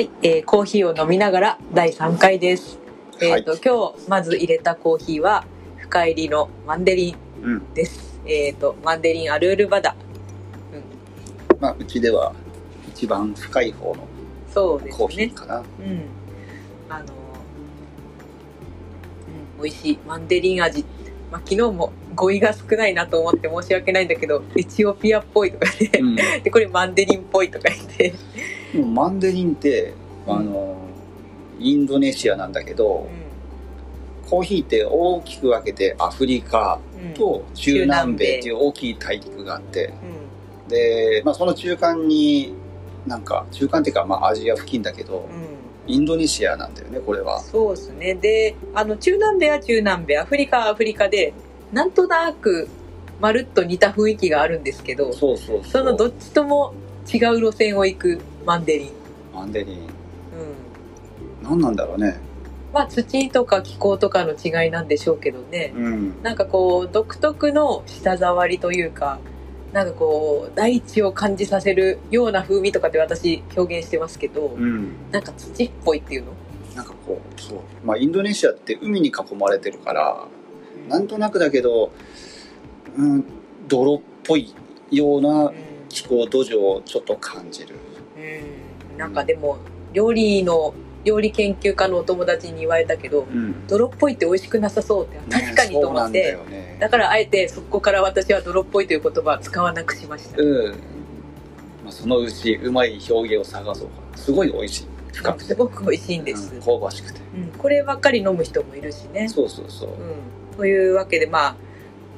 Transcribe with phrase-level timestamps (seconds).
[0.00, 2.78] はい、えーコーヒーを飲みながら第3回です。
[3.20, 5.44] えっ、と、今日まず入れたコーヒーは
[5.76, 7.74] 深入りのマンデリンうん。
[7.74, 8.18] です。
[8.24, 9.94] えっ、と、マンデリンアルールバダ。
[11.60, 12.32] まあ、うちでは
[12.88, 14.08] 一番深い方の
[14.54, 15.28] コーヒーね。
[15.34, 15.58] かな。
[15.58, 15.64] うん。
[16.88, 17.04] あの、
[19.58, 19.98] うん、美味しい。
[20.06, 20.82] マンデリン味。
[21.30, 26.16] まあ、昨日も語彙が少ないなと思って申し訳ないんだけど、エチオピアっぽいとかで、うん。
[26.16, 28.14] で、これマンデリンっぽいとか言って、
[28.72, 29.94] でもマンデリンって、
[30.26, 30.76] あの、
[31.58, 33.08] インドネシアなんだけど、
[34.28, 37.08] コーヒーって大きく分けてアフリカうん。
[37.08, 39.92] うん、と中南米っていう大きい大陸があって、
[40.66, 42.54] うで、まあ、その中間に、
[43.06, 45.16] なんか、中間っていうか、まあ、アジア付近だけど、ん。
[45.16, 45.60] うん。
[45.86, 47.40] インドネシアなんだよね、これは。
[47.40, 48.14] そうですね。
[48.14, 51.34] で、あの、中南米は中南米、アフリカはアフリカで、
[51.72, 52.68] なんとなく、
[53.20, 55.70] まるっと似た雰囲気があるんですけど、そうそうそう。
[55.70, 56.72] そのどっちとも
[57.12, 58.90] 違う路線を行くマンデリン。
[59.34, 59.76] マンデリン。
[59.76, 59.86] うん。
[61.42, 62.18] 何なんだろうね。
[62.72, 65.72] まあ、土とか気候とかの違いなんでしょうけどね。
[65.74, 66.22] うん。
[66.22, 69.18] なんかこう、独特の舌触りというか、
[69.72, 74.92] なんかこう、大地を感じさせるような風味とかって私表現してますけど、うん。
[75.10, 76.32] なんか土っぽいっていうの？
[76.74, 77.58] なんかこう、そう。
[77.84, 80.26] まあ、インドネシアって海に囲まれてるから、
[80.88, 81.92] なんとなくだけど、
[82.96, 83.24] うん、
[83.68, 84.54] 泥っぽい
[84.90, 85.52] ような
[85.88, 87.74] 気候土壌をちょっと感じる。
[88.92, 89.58] うんなんかでも
[89.92, 93.66] 料理の料理研究家のお友達に言われたけどうん。
[93.66, 96.76] 泥っぽいって美味しくなさそうって確かにと思って、ねだよね。
[96.78, 100.70] だからあえてそこから私は泥っぽいという言葉は使わなくしました、うん。
[101.82, 104.18] まあ、そのうちうまい表現を探そうかな。
[104.18, 104.86] すごい美味しい。
[105.14, 105.44] 深くて。
[105.44, 107.20] すごく美味しいんです、うん香ばしくて。
[107.34, 109.88] うんこればっかり飲む人もいるしねそうそうそう。
[109.88, 111.56] うん、というわけでまあ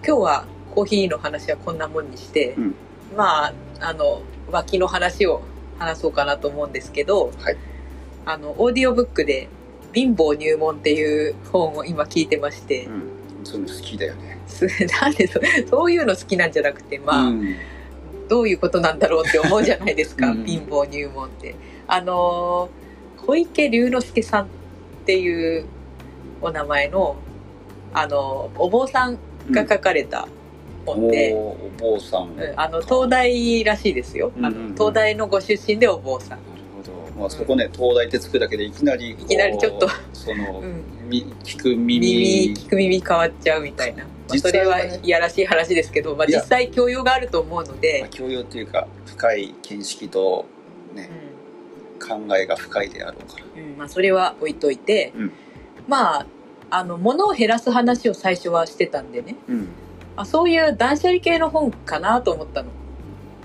[0.04, 2.74] 今日はコーヒーの話はこんなもんにして、うん
[3.16, 5.42] まああの脇の話を
[5.82, 7.56] 話そうかなと思うんですけど、はい
[8.24, 9.48] あのオーディオブックで
[9.92, 13.02] 「貧乏入門」っていう本を今聞いてまして、うん。
[13.44, 14.38] そういうの好きだよね。
[14.46, 14.66] す
[15.00, 17.56] なんでそそういうの好きなんじゃなくてまあ、うん。
[18.28, 21.54] どういうことなんだろうって思うじゃないですか、 うん貧乏入門って。
[21.88, 22.70] あの
[23.26, 24.46] 小池龍之介さんっ
[25.04, 25.64] ていう
[26.40, 27.16] お名前の
[27.92, 29.18] あのお坊さん
[29.50, 30.28] が書かれた
[30.84, 32.34] 本で、おお坊さん。
[32.34, 34.68] うんあの東大らしいですよ、あうんうんうん。
[34.70, 36.40] の東大のご出身でお坊さん、なる
[36.76, 37.20] ほど。
[37.20, 39.88] まあ、そこね、東大ってつくだけでいきなりいきなりちょっと。
[40.12, 42.00] その、うん、み聞く耳。
[42.00, 50.46] 耳聞く耳変わっちゃうみたいな、まあ、それはいやらしい話ですけど、まあ、実際教養があると思うのまであ、教養っていうか深い見識と
[50.94, 51.10] ね、
[52.00, 53.44] 考えが深いであろうから。
[53.56, 55.32] うんうんまあ、それは置いといて、うん。
[55.88, 56.26] まあ
[56.70, 59.36] あの物を減らす話を最初はしてたんでね。
[59.48, 59.68] うん
[60.16, 62.70] あそういう断捨離系の本かなと思ったの。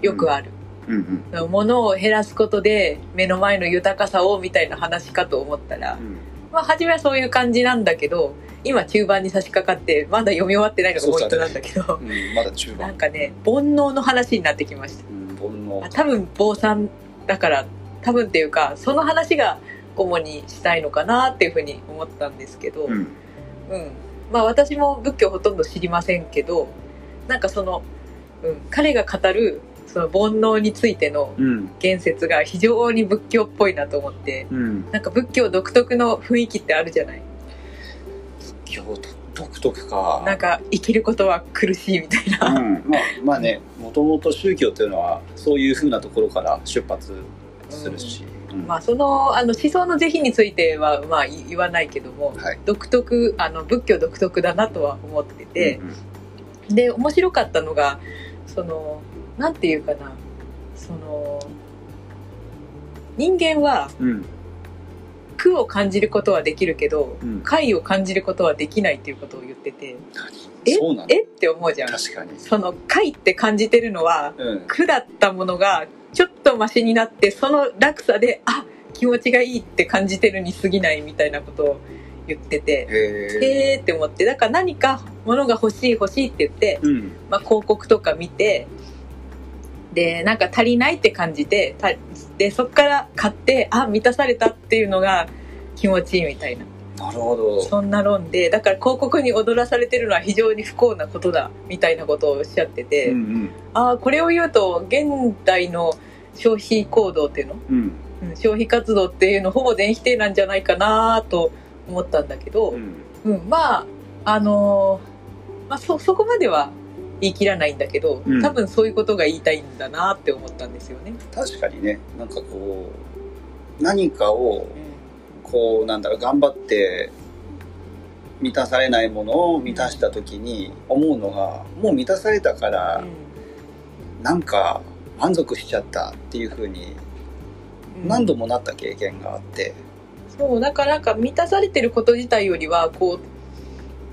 [0.02, 0.52] よくある、
[0.88, 1.24] うん。
[1.34, 6.18] うん物を減らすことで目の前の豊かさをみたいな話かと思ったら、うん。
[6.52, 15.04] まあ初めはそういう感じなんだけど今中盤に差し掛かってまだ読み終わってないのがポイントなんだけどうんまだ中な盤んかね煩悩の話になってきました。
[15.10, 15.86] うん煩悩。
[15.86, 16.90] あ多分坊さん
[17.26, 17.66] だから
[18.02, 19.60] 多分っていうかその話が
[19.96, 23.08] 主にしたいのかなっていうふうに思ったんですけど、うん。
[23.70, 23.92] うん、
[24.32, 26.68] まあ私も仏教ほとんど知りませんけど
[27.28, 27.82] なんかその、
[28.44, 31.70] うん、彼が語るその煩悩についてのうん。
[31.80, 34.92] 言説が非常に仏教っぽいなと思ってうん。
[34.92, 37.22] なんか仏教独特の雰囲気ってあるじゃない？
[38.70, 39.02] 今日
[39.34, 40.24] 独特か。
[40.26, 47.14] なんか生きることは苦しいみたいな、うん、まあまあねもともと宗教っていうのはそういうふうなところから出発
[47.70, 52.60] するし、うんまあそのあの思想の是非についてはまあ言わないけどもはい。
[52.66, 55.94] 独特あの仏教独特だなとは思ってて、うん
[56.76, 57.98] で面白かったのが
[58.46, 59.02] その
[59.38, 60.12] なんていうかな
[60.76, 61.40] その
[63.16, 64.26] 人間はうん。
[65.38, 67.42] 苦を感じることはできるけどうん。
[67.42, 69.96] 快を感じることはできないっていうことを言ってて
[70.66, 70.74] え？
[70.74, 71.24] そうなんだえ？
[71.24, 71.90] って思うじゃん。
[71.90, 72.38] 確かに。
[72.38, 74.66] その快って感じてるのはうん。
[74.68, 75.86] 苦だったものが
[76.18, 81.82] ちょっとマシになってその落差であ気持ちがいいって感じてるに過ぎないみたいなことを
[82.26, 87.12] 言っててへへーって思ってだから何か物が欲しい欲しいって言ってえうん。
[87.30, 88.66] まあ、広告とか見て
[89.94, 91.90] でなんか足りないって感じてた
[92.40, 95.28] でそっから買ってあ満たされたっていうのが
[95.76, 96.66] 気持ちいいみたいな。
[96.98, 97.62] なるほど。
[97.62, 105.06] そんな論でだから広告に踊らされてるのは非常に不幸なことだみたいなことをおっしゃってて、うんああこれを言うと現
[105.46, 105.94] 代の
[106.38, 107.78] 消費行動っていうの、うん。
[107.78, 107.94] うん
[108.36, 111.52] 消費活動っていうのほぼ全否定なんじゃないかなと
[111.88, 112.96] 思ったんだけど、うん。
[113.26, 113.86] うん、まあ
[114.26, 116.72] あのーまあそそこまでは
[117.20, 118.42] 言い切らないんだけど、うん。
[118.42, 121.14] 多分そういうことが言いたいんだなって思ったんですよね。
[121.34, 122.00] 確かにね。
[122.18, 122.92] なんかこ
[123.80, 124.68] 何かを
[125.44, 127.12] こうなんだろう頑張って
[128.42, 133.04] 満たされないものを満たした時に思うのがもう満たされたから
[134.22, 134.82] なんか
[135.18, 136.96] 満足しちゃったっていう風に
[138.04, 138.08] うん。
[138.08, 139.74] 何度もなった経験があって、
[140.38, 143.20] そうだからなんか満たされてること自体よりはこう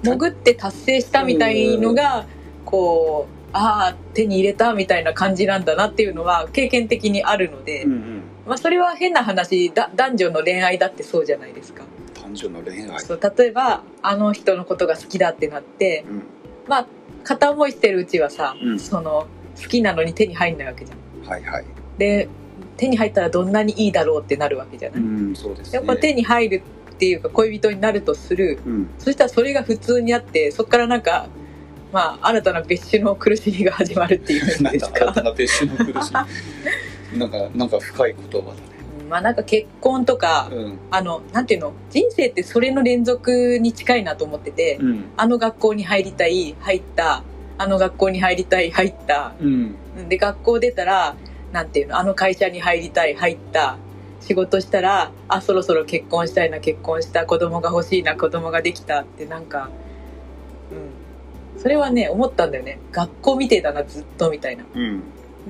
[0.06, 2.26] 潜って達成したみたいのが
[2.64, 11.84] こうああ手に入れたみたいな感じなんだなっていうのは経験的にあるので、うんうん、まあ、それは変な話だ男女の恋愛だってそうじゃないですか。
[12.14, 16.22] 男女の恋愛、そう例えばあの人のことが好きだってなってうん。
[16.66, 16.86] まあ
[17.22, 18.80] 片思いしてるうちはさ、うん。
[18.80, 19.26] その
[19.60, 21.28] 好きなのに手に入んないわけじゃん。
[21.28, 21.64] はいはい。
[21.98, 22.28] で
[22.76, 25.00] 手に入ったらどんなにいいだろうってなるわけじゃない。
[25.00, 25.76] うんそうですね。
[25.76, 26.62] やっぱ手に入る
[26.94, 28.58] っていうか恋人になるとする。
[28.66, 28.90] うん。
[28.98, 31.28] そしたらそれが普通にあってそこからなんか
[31.92, 35.04] まあ新たな別種の苦しみが始まるっていうんですか。
[35.04, 36.12] だ新たな別種の苦し
[37.12, 37.18] み。
[37.18, 38.60] なんかなんか深い言葉だね。
[38.68, 40.78] うんまあなんか結婚とか、うん。
[40.90, 41.72] あのなんていうの？
[41.90, 45.04] 人生ってそれの連続に近いなと思ってて、うん。
[45.16, 47.22] あの学校に入りたい入った
[47.58, 49.34] あの学校に入りたい入った。
[49.40, 49.76] うん。
[50.08, 51.16] で学校出たら
[51.52, 53.78] なんていうのあの会社に入りたい入った。
[54.20, 57.26] 仕事したらあそろそろ結婚したいな結婚した。
[57.26, 59.68] 子供が欲しいな子供ができたってなんか
[61.54, 61.60] うん。
[61.60, 62.78] それはね思ったんだよね。
[62.90, 64.64] 学校みてえだなずっとみたいな。
[64.74, 65.02] うん。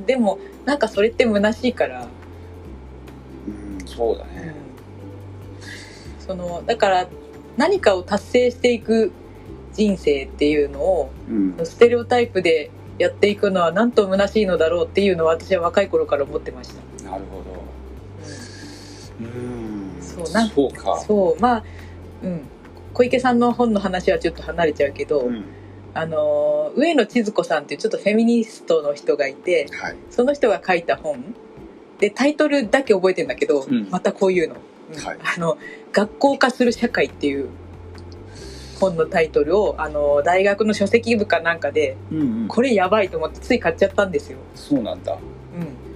[0.07, 2.09] でもなんかそれって虚しいから、
[3.47, 3.51] う
[3.85, 4.55] んそうだうねん、
[6.19, 7.09] そのだから
[7.57, 9.13] 何かを達成していく
[9.75, 11.57] 人生っていうのをうん。
[11.65, 17.11] ステレオタイプでやっていくのはなんと虚しいのだろうっていうのは私は若い頃から思ってました。
[17.11, 17.65] なるほど。
[19.21, 20.01] うん。
[20.01, 21.01] そうなんそうか。
[21.01, 21.65] そうまあ
[22.23, 22.43] うん。
[22.93, 25.45] 小池さんの本の話はちょっと離れちゃうけど、うん。
[25.95, 29.97] あのー上野千鶴子さんっていうちょっとフェミニストの人がいてはい。
[30.11, 31.35] その人が書いた本。
[31.99, 33.89] でタイトルだけ覚えてんだけど、うん。
[33.91, 34.57] またこういうの,
[34.93, 35.19] うん、はい。
[35.37, 35.59] あの
[35.93, 37.49] 「学校化する社会」っていう
[38.79, 42.49] 本のタイトルを、あのー大学の書籍部かなんかでうんうん。
[42.49, 44.39] これやばいと思ってつい買っちゃったんですよ。
[44.55, 45.13] そうなんだ。
[45.13, 45.17] う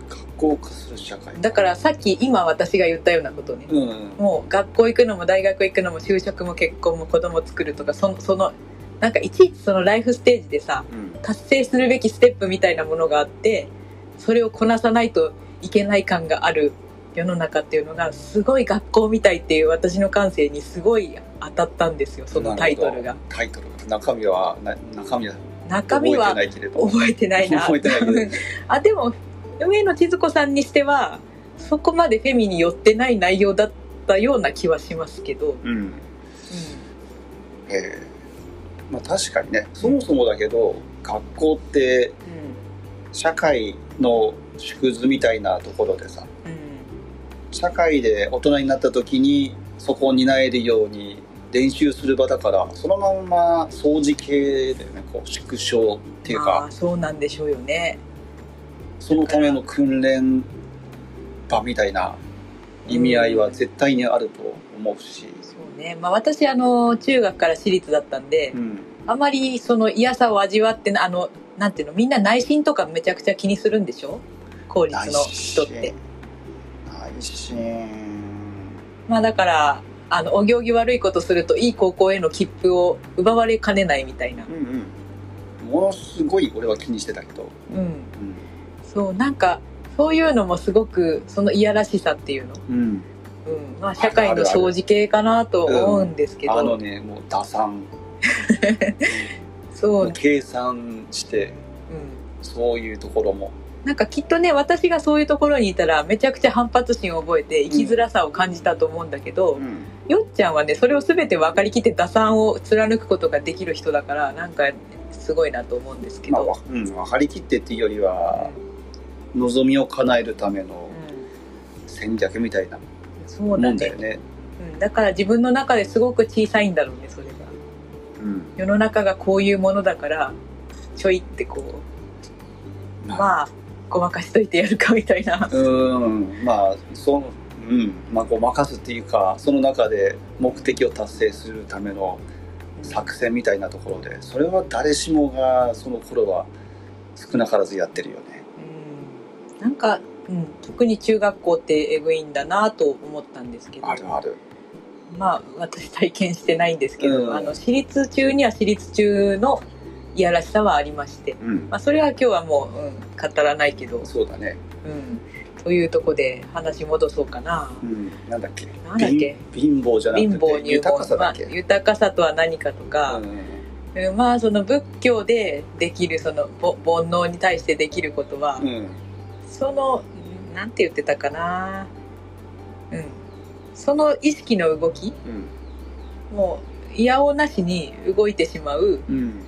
[0.09, 1.37] 学校化する社会。
[1.37, 8.53] ん、だからさっき今私が言ったようなことね、うんもう学校行くのも大学行くのも就職も結婚も子供作るとかそのその
[9.01, 11.21] なんかいちいちそのライフステージでさうん。
[11.23, 13.69] 達成するべきステップみたいなものがあって
[14.19, 15.33] それをこなさないと
[15.63, 16.73] いけない感がある
[17.15, 23.17] 世の中っていうのがすごい学校みたいっていう私の感性にすごい当たったんですよそのタイトルが。
[23.29, 23.67] タイトル。
[23.89, 25.35] 中身はな中身は
[25.69, 27.61] 中身は覚えてないけれど覚えてないな。
[27.61, 28.31] 覚えてない
[28.69, 29.13] あでも
[29.61, 31.19] 上野千鶴子さんにしては
[31.59, 33.71] そこまでフェミに寄ってない内容だっ
[34.07, 35.71] たような気はしますけど、うん。
[35.71, 35.93] うん。
[37.69, 37.99] ええ。
[38.91, 39.67] まあ確かにね。
[39.75, 42.13] そもそもだけど学校って
[43.13, 46.55] 社会の縮図みたいなところでさうん。
[47.51, 57.99] 社会で大人になった時にそこを担えるように練習する場だからそのまんま掃除系でねこう縮小っていうあかあそうなんでしょうよね。
[59.01, 60.45] そのための訓練
[61.49, 62.15] 場みたいな
[62.87, 65.97] 意味合いは絶対にあると思うし、そうね。
[66.01, 74.21] まあ私あの中学から私立だったんで、うん、あまりその嫌さを味わってなあのなんていうのみんな内心とかめちゃくちゃ気にするんでしょ？
[74.69, 75.95] 公立の人って。
[76.91, 77.57] 内心。
[79.09, 84.45] まあだからあのお行儀悪いことするといい高校への切符を奪われかねないみたいな。
[84.47, 85.71] うんうん。
[85.71, 87.79] ものすごい俺は気にしてたけど、うん。
[87.79, 88.03] うん。
[88.85, 89.61] そうなんか
[89.97, 93.03] そういうのもすごくそのいやらしさっていうの、うん、うん。
[93.81, 97.83] まあ、社会の掃除系かなと思うんですけど、あのねもう打算。
[99.75, 101.53] そう、うん、計算して。
[102.43, 103.51] そういうところも。
[103.85, 114.65] なんかきっとね私がそういうところにいたらめちゃくちゃ反発心を覚えて生きづらさを感じたと思うんだけど、うんよっちゃんはねそれを全て分かりきって打算を貫くことができる人だからなんか
[115.13, 118.51] すごいなと思うんですけまあ、うん、分かりきってっていうよりは
[119.35, 120.89] 望みを叶えるための
[121.87, 122.81] う戦略みたいなん
[123.27, 124.19] そうもだねんだよね。
[124.73, 127.33] うん、だから自分の中ですごく小さいんだろうねそれが。
[128.23, 128.43] うん。
[128.57, 130.33] 世の中がこういうものだから
[130.97, 131.83] ちょいってこ
[133.05, 133.19] うまあ。
[133.19, 133.49] まあ
[133.91, 135.49] ごまかしといてやるかみたいな。
[135.51, 137.25] うんまあその
[137.69, 137.93] うん。
[138.13, 142.19] まあごまかすっていうかその中で目的を達成するための
[142.83, 146.47] 作戦みたいなところでそれは誰しもがその頃は
[147.17, 148.43] 少なからずやってるよね。
[149.59, 149.61] うん。
[149.61, 153.89] なんか、うん、特に中学校ってエグいんだなと思ったんですけど。
[153.89, 154.37] あるある。
[155.19, 157.35] まあ私体験してないんですけど、うん。
[157.35, 159.63] あの私立中には私立中の
[160.15, 161.69] いやらしさはありまして、うん。
[161.71, 162.93] まあ、それは今日はもう、うん、
[163.35, 164.57] 語らないけど、そうだね。
[164.85, 165.21] うん、
[165.65, 167.71] というとこで話戻そうかな。
[167.83, 168.67] うん、なんだっけ？
[168.87, 169.37] なんだっけ？
[169.53, 173.21] 貧貧乏じゃなくて貧乏入豊門まあかさだっけ、豊かさとは何かとか、
[173.95, 174.05] うん。
[174.09, 174.17] うん。
[174.17, 178.89] まあその仏教でできるそのぼ煩悩に対してできることは、うん。
[179.51, 180.03] その
[180.51, 181.87] うんなんて言ってたかな。
[182.93, 183.05] うん。
[183.75, 185.13] その意識の動き
[186.33, 186.37] うん。
[186.37, 186.61] も
[186.91, 189.45] ういやおうなしに動いてしまううん。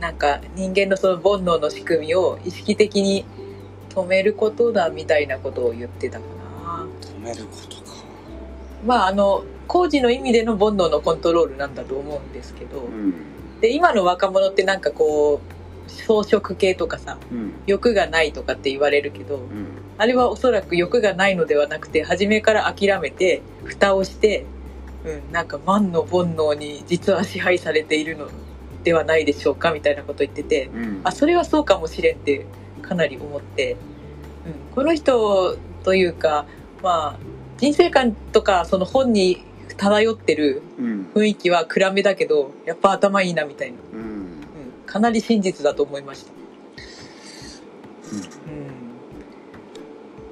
[0.00, 3.24] なんか人間のその煩悩の仕組みを意識的に
[3.94, 6.24] 止めることだみたいなことを言ってたか
[6.64, 6.86] な。
[7.00, 7.96] 止めることか。
[8.86, 13.60] まああの工事の意味での煩悩のコントロールなんだと思うんですけど、うん。
[13.60, 17.52] で今の若者ってなんかこう装飾系とかさうん。
[17.66, 19.66] 欲がないとかって言われるけどうん
[19.98, 24.46] あれはおそらく欲がないのではなくて初めから諦めて蓋をして、
[25.04, 28.28] うん、なんか万の煩悩に実は支配されているの
[28.82, 31.00] ではないでしょうかみたいなこと言っててうん。
[31.04, 32.46] あそれはそうかもしれんって
[32.92, 36.44] かなり思って、うん、この人というか
[36.82, 37.18] まあ
[37.56, 39.42] 人生観とかその本に
[39.78, 41.06] 漂ってるうん。
[41.14, 44.00] 雰囲気は暗めだけどやっぱ頭いいなみたいな、うん。
[44.00, 44.42] うん、
[44.86, 46.32] かなり真実だと思いました。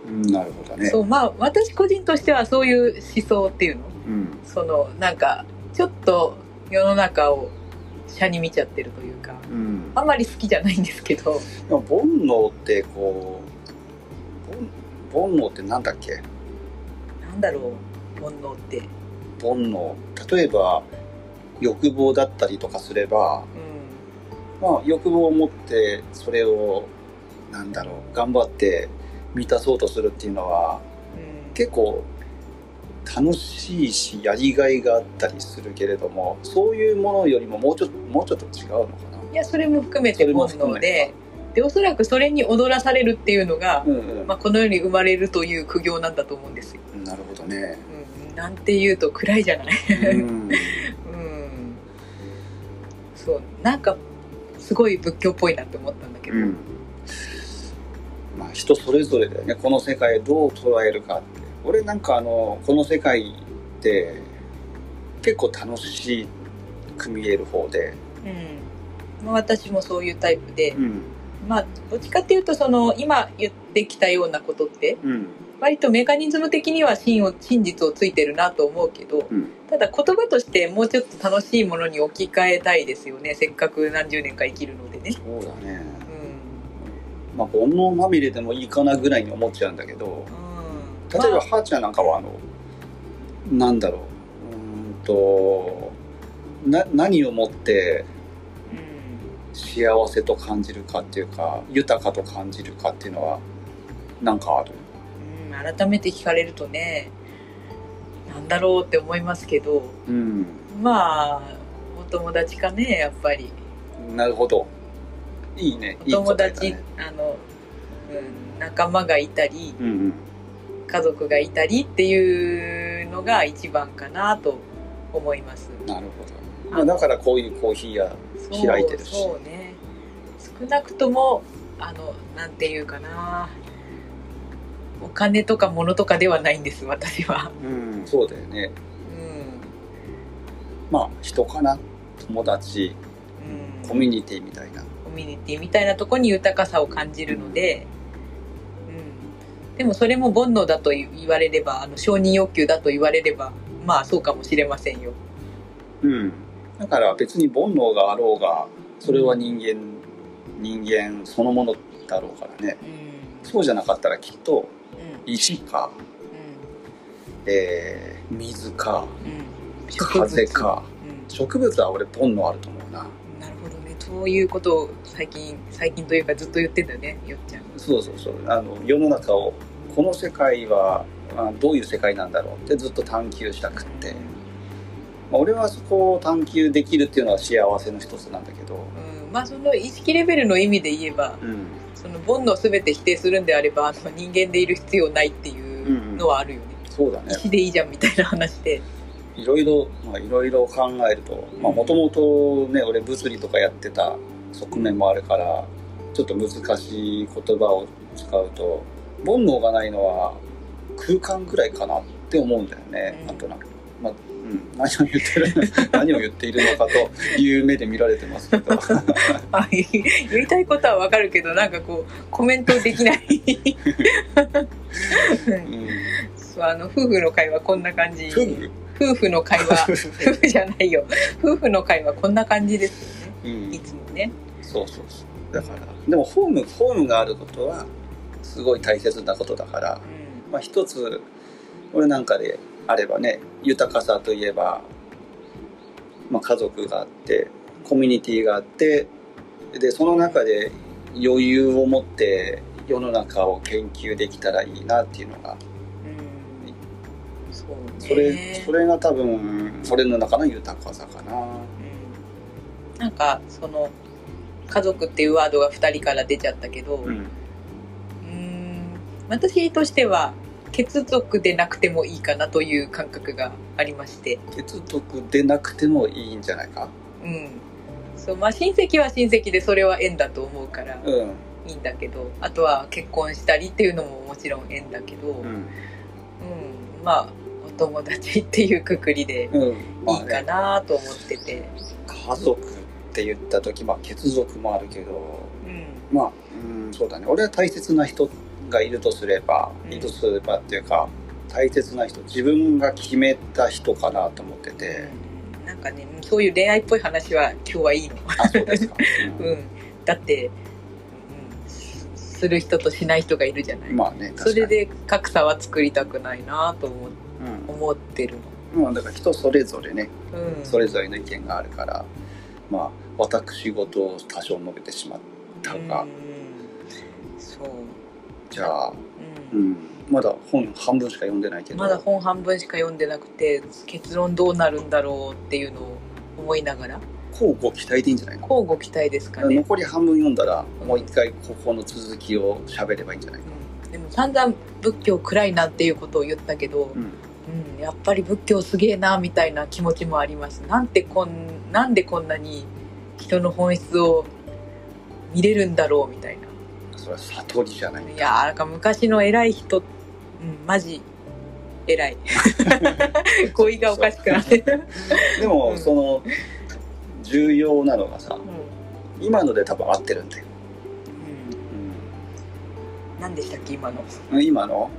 [0.08, 0.24] うん。
[0.24, 0.32] うん。
[0.32, 0.90] なるほどね。
[0.90, 3.82] そうまあ私個人としてはそういう思想っていうの？
[4.06, 4.38] うん。
[4.44, 6.36] そのなんかちょっと
[6.70, 7.48] 世の中を
[8.16, 9.92] 車に見ちゃってるというかうん。
[9.94, 11.40] あんまり好きじゃないんですけど。
[11.68, 13.40] でも煩悩ってこ
[15.12, 16.22] う煩煩悩ってなんだっけ？
[17.22, 17.72] なんだろ
[18.20, 18.80] う煩悩って、
[19.40, 20.36] 煩悩。
[20.36, 20.82] 例えば
[21.60, 23.44] 欲望だったりとかすれば
[24.60, 26.84] うまあ欲望を持ってそれを
[27.50, 28.88] なんだろう頑張って
[29.34, 30.80] 満たそうとするっていうのは
[31.16, 32.04] んうん、結構
[33.14, 38.92] 楽しいしやりがいがあったりするけれどもそういうものよりももうちょっともうちょっと違うのか
[39.26, 39.32] な。
[39.32, 41.14] いやそれも含めてそれも煩含めて。
[41.14, 47.76] 悩ででおそらくそれに踊らされるっていうのが、うんうん、まあ、この世に生まれるという苦行なんだと思うんですよ、なるほどね。
[48.28, 49.68] うん、なんて言うと暗いじゃない。
[50.14, 50.48] うん。
[50.48, 51.76] うん。
[53.16, 53.96] そうなんか
[54.58, 56.56] すごい仏教っぽいなって思ったんだけど、うん。
[58.38, 59.56] まあ人それぞれだよね。
[59.56, 63.34] この世界をどう捉えるかって俺なんかあのこの世界
[63.78, 64.22] って
[65.22, 66.26] 結構楽し
[66.96, 69.26] く見える方で、うん。
[69.26, 71.02] まあ、私もそういうタイプで、うん。
[71.48, 75.26] まあどっちかっていうとその今言ってきたようなことってうん。
[75.60, 79.50] 割とメカニズム的には真を真実をついてるなと思うけどうん。
[79.68, 83.34] ただ言葉としてもうちょっと楽しいものに置き換えたいですよね。
[83.34, 85.12] せっかく何十年か生きるのでね。
[85.12, 85.82] そうだね。
[87.34, 90.06] うまあ煩悩まみれでもいいかなぐらいに思っちゃうんだけど。
[90.06, 90.10] ん
[90.44, 90.49] うん
[91.12, 92.30] 例えば、まあはーちゃんなんかはあの
[93.50, 94.00] なんだろう。
[94.54, 95.90] うーんと
[96.66, 98.04] な何をもって
[98.72, 98.74] う
[99.52, 103.38] ん幸せと感じるかっていうか豊かと感じるかっていうのは
[104.22, 104.72] なんかある？
[105.50, 107.10] うん、改めて聞かれるとね
[108.28, 110.46] なんだろうって思いますけどうん。
[110.82, 111.42] まあ
[111.98, 113.50] お友達かねやっぱり。
[114.14, 114.66] なるほど。
[115.56, 115.98] いいね。
[116.06, 117.36] お友達、ねあの、
[118.10, 120.12] うん、仲間がいたりうんうん
[120.90, 124.58] 家族がいたりっていうのが一番かなと
[125.12, 125.70] 思います。
[125.86, 126.06] なる
[126.64, 128.16] ほど、まあ、だからこういうコーヒー屋
[128.66, 129.14] 開いてるし。
[129.14, 129.74] そうね。
[130.60, 131.42] 少なくとも
[131.78, 133.48] あのなんていうかな。
[135.02, 137.50] お金とか物とかではないんです私は。
[137.64, 138.70] うんそうだよね。
[139.18, 139.60] うん。
[140.90, 141.78] まあ人かな？
[142.26, 142.94] 友達。
[143.82, 143.88] うん。
[143.88, 144.82] コミュニティみたいな。
[144.82, 147.99] コミュニティみたいなところに豊かさを感じるので、うん、
[149.80, 153.50] でもそれも煩悩だと言われればあの承認欲求だと言われれば
[153.86, 155.14] まあそうかもしれませんよ。
[156.02, 156.32] うん。
[156.78, 158.66] だから別に煩悩があろうが
[158.98, 159.80] それは人間
[160.58, 161.74] 人間そのもの
[162.06, 162.76] だろうからね。
[163.42, 163.50] うん。
[163.50, 164.68] そうじゃなかったらきっと
[165.24, 165.32] うん。
[165.32, 165.90] 石か、
[167.46, 169.96] えー水かうん。
[169.96, 171.34] 風かうん。
[171.34, 172.98] 植物は俺煩悩あると思うな。
[173.40, 173.96] なるほどね。
[173.98, 177.62] そういうことを最近最近というかずっと言ってんだよねよっちゃん。
[177.78, 178.34] そうそうそう。
[178.46, 179.54] あの世の中を
[179.94, 181.04] この世界は
[181.36, 184.12] あどういう世界なんだろうってずっと探求したくって、
[185.30, 196.66] まあ、俺はそこを探求できるっていうのは幸せの一つなんだけど、うん、まあその意識レベルの意味で言えばうん、その煩悩を全て否定するんであればあの人間でいる必要ないっていうのはあるよね。
[196.88, 197.28] そうだね。
[197.30, 198.82] 石でいいじゃんみたいな話で。
[199.36, 204.16] いろいろまあいろいろ考えるともともとね俺物理とかやってた
[204.52, 205.64] 側面もあるから
[206.12, 208.82] ちょっと難しい言葉を使うと
[209.24, 210.34] 煩悩がないのは
[210.96, 213.26] 空間ぐらいかなって思うんだよね、うん。
[213.26, 213.66] なんとなく、
[214.02, 215.52] まあううん、何を言ってる
[215.92, 218.72] 何を言っているのかという目で見られてますけど。
[219.52, 219.86] あい
[220.30, 223.20] 言いたいことはわかるけどなんかこうコメントできない。
[225.46, 225.88] うん。
[226.36, 228.28] そうあの夫婦の会話こんな感じ。
[229.00, 229.28] 夫婦？
[229.30, 229.86] の会話。
[229.88, 229.94] 夫
[230.34, 231.04] 婦じゃないよ。
[231.42, 233.70] 夫婦の会話こんな感じですようん。
[233.70, 234.30] ねいつもね。
[234.62, 235.54] そうそうそう。
[235.54, 237.86] だからでもホームホームがあることは
[238.42, 241.20] すごい大切なことだからうまあ一つ
[241.92, 244.82] 俺なんかであればね豊かさといえば、
[246.30, 247.48] まあ、家族があって
[247.84, 249.06] コミュニティがあって
[249.78, 250.72] でその中で
[251.14, 255.58] 余裕を持って世の中を研究できたらいいなっていうのがんうん。
[257.52, 258.08] そうね。
[258.08, 261.32] それそれが多分俺の中の豊かさかな。
[261.36, 262.98] うん。
[262.98, 263.90] なんかその
[264.68, 267.26] 家族っていうワードが2人から出ちゃったけど、うん
[269.30, 270.34] 私としては
[270.72, 276.88] 血族でなくてもいいかなという感覚がありまして、血族でなくてもいいんじゃないか？
[277.22, 277.48] うん。
[278.16, 281.14] そうまあ、親戚は親戚でそれは縁だと思うからうん。
[281.66, 285.44] いいんだけどあとは結婚したりっていうのももちろん縁だけど、うん。
[285.44, 285.64] うん。
[287.04, 287.28] まあ
[287.66, 289.76] お友達っていうくくりでうん。
[290.04, 291.68] まあいいかね、なと思ってて、
[292.06, 292.64] 家族っ
[293.12, 295.12] て言った時まあ血族もあるけど。
[295.64, 295.86] うん。
[296.12, 297.26] まあうんそうだね。
[297.26, 298.28] 俺は大切な人
[298.70, 299.92] がいるとすれば、うん。
[299.92, 301.08] いるとすればっていうか
[301.48, 305.08] 大切な人自分が決めた人かなと思ってて、
[305.66, 308.14] なんかねそういう恋愛っぽい話は今日はいいの。
[308.38, 308.94] あそうですか、
[309.40, 309.58] うん、
[310.04, 310.50] だって、う
[311.66, 317.08] ん、すする人としない人がいるじゃない、うんまあねそれで格差は作りたくないなと思
[317.68, 318.36] 思ってる
[318.74, 320.08] うん、まあだから人それぞれね。
[320.32, 322.04] の、うん、それぞれの意見があるから
[322.70, 325.20] まあ私事を多少述べてしまっ
[325.62, 326.10] たが、うん。
[327.38, 327.68] そう、
[328.50, 328.92] じゃあ、
[329.52, 329.70] ううん。
[329.72, 329.76] ん、
[330.10, 331.78] まだ本半分しか読んでないけど。
[331.78, 335.96] まだ本半分しか読んでなくて結論どうなるんだろうっていうのを
[336.38, 337.00] 思いながら。
[337.32, 338.42] 交互期待でいいんじゃないの？
[338.42, 343.46] 交互期待ですかね、残り半分読んだらもう一回ここの続きを喋ればいいんじゃないか、
[343.84, 344.52] うん、でも散々
[344.82, 347.12] 仏教暗いなっていうことを言ったけど、うん。
[347.76, 350.60] うん、やっぱり仏教すげえなみたいな気持ちもあります。
[350.68, 352.64] なんてこんなんでこんなに
[353.18, 354.24] 人の本質を
[355.32, 356.48] 見れるんだろうみたいな
[357.00, 358.04] それは悟りじゃない。
[358.04, 359.84] いやーなんか昔の偉い人、うん、
[360.66, 361.00] マジ
[361.86, 362.16] 偉い。
[363.54, 364.82] 語彙がおかしくなってる、
[365.40, 365.78] でも、うん。
[365.78, 366.22] その
[367.22, 369.24] 重要なのがさうん。
[369.24, 370.44] 今ので多分合ってるんだよ、
[373.16, 374.90] うん、何でしたっけ今の、うん、今の？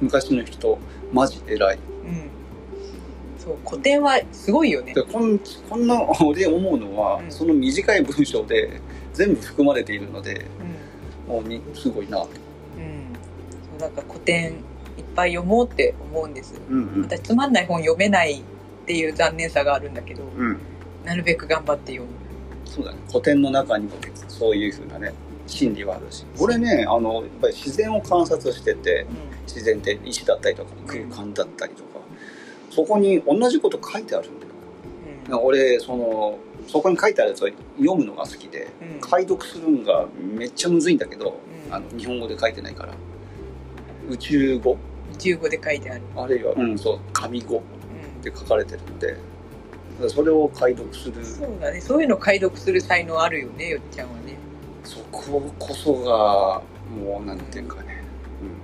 [0.00, 0.78] 昔の人
[1.12, 1.76] マジ偉い。
[1.76, 2.30] うん、
[3.38, 4.92] そう古典はすごいよね。
[4.92, 5.38] でこん
[5.70, 7.30] こんな俺思うのは、うん。
[7.30, 8.80] その短い文章で
[9.14, 10.71] 全部含まれているのでうん
[11.42, 12.18] にすごいな。
[12.18, 12.28] と、
[12.76, 13.12] うん、
[13.70, 14.52] そうなんか古典
[14.98, 17.02] いっぱい読もうって思うんですうんうん。
[17.02, 18.42] 私つまんない本読めないっ
[18.86, 20.58] ていう残念さがあるんだけどうん、
[21.04, 22.08] なるべく頑張って読む。
[22.64, 22.98] そうだね。
[23.08, 23.92] 古典の中にも
[24.28, 25.12] そういうふうなね
[25.46, 26.24] 心理はあるし。
[26.38, 29.06] 俺ねあのやっぱり自然を観察してて
[29.46, 32.00] 自然って石だったりとか空間だったりとか
[32.70, 34.46] そこに同じこと書いてあるんだ
[35.30, 35.40] よ。
[35.42, 37.48] 俺そのそこに書いてあるやつを
[37.78, 38.94] 読むのが好きでうん。
[38.94, 41.74] うん解読するのがめっちゃむずいんだけど、うん。
[41.74, 42.94] あの日本語で書いてないから。
[44.08, 44.78] 宇宙語？
[45.18, 47.60] 中語で書いてある、あるいは、うん、そう神語うん。
[47.60, 47.62] っ
[48.22, 49.20] て書かれてるのでだか
[50.04, 51.24] らそれを解読する。
[51.24, 51.80] そうだね。
[51.80, 54.36] そういうの解読する才能あるよねよっちゃんはね。
[54.84, 58.02] そここそがもうなんていうかね、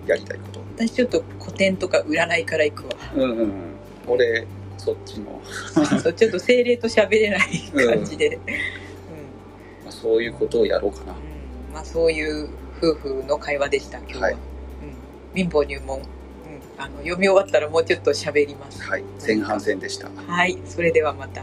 [0.03, 0.61] うん、やりたいこと。
[0.77, 2.95] 私ちょっと古典とか占いから行くわ。
[3.15, 3.53] うんうんうん。
[4.07, 4.47] 俺
[4.79, 5.41] そっちの、
[6.01, 8.41] そうちょっと精霊と喋れない感じで、うん。
[9.85, 11.13] まあ、そういうことをやろうかな。
[11.13, 11.17] う
[11.71, 11.75] ん。
[11.75, 12.49] まあ、そういう
[12.81, 14.33] 夫婦の会話でした今日は、はい。
[14.35, 14.39] うん、
[15.35, 16.05] 貧乏入門、うん、
[16.79, 18.83] あの読み終わったらもうちょっと喋ります。
[18.83, 19.05] はい。
[19.25, 20.09] 前半戦でした。
[20.27, 20.59] はい。
[20.67, 21.43] それではまた。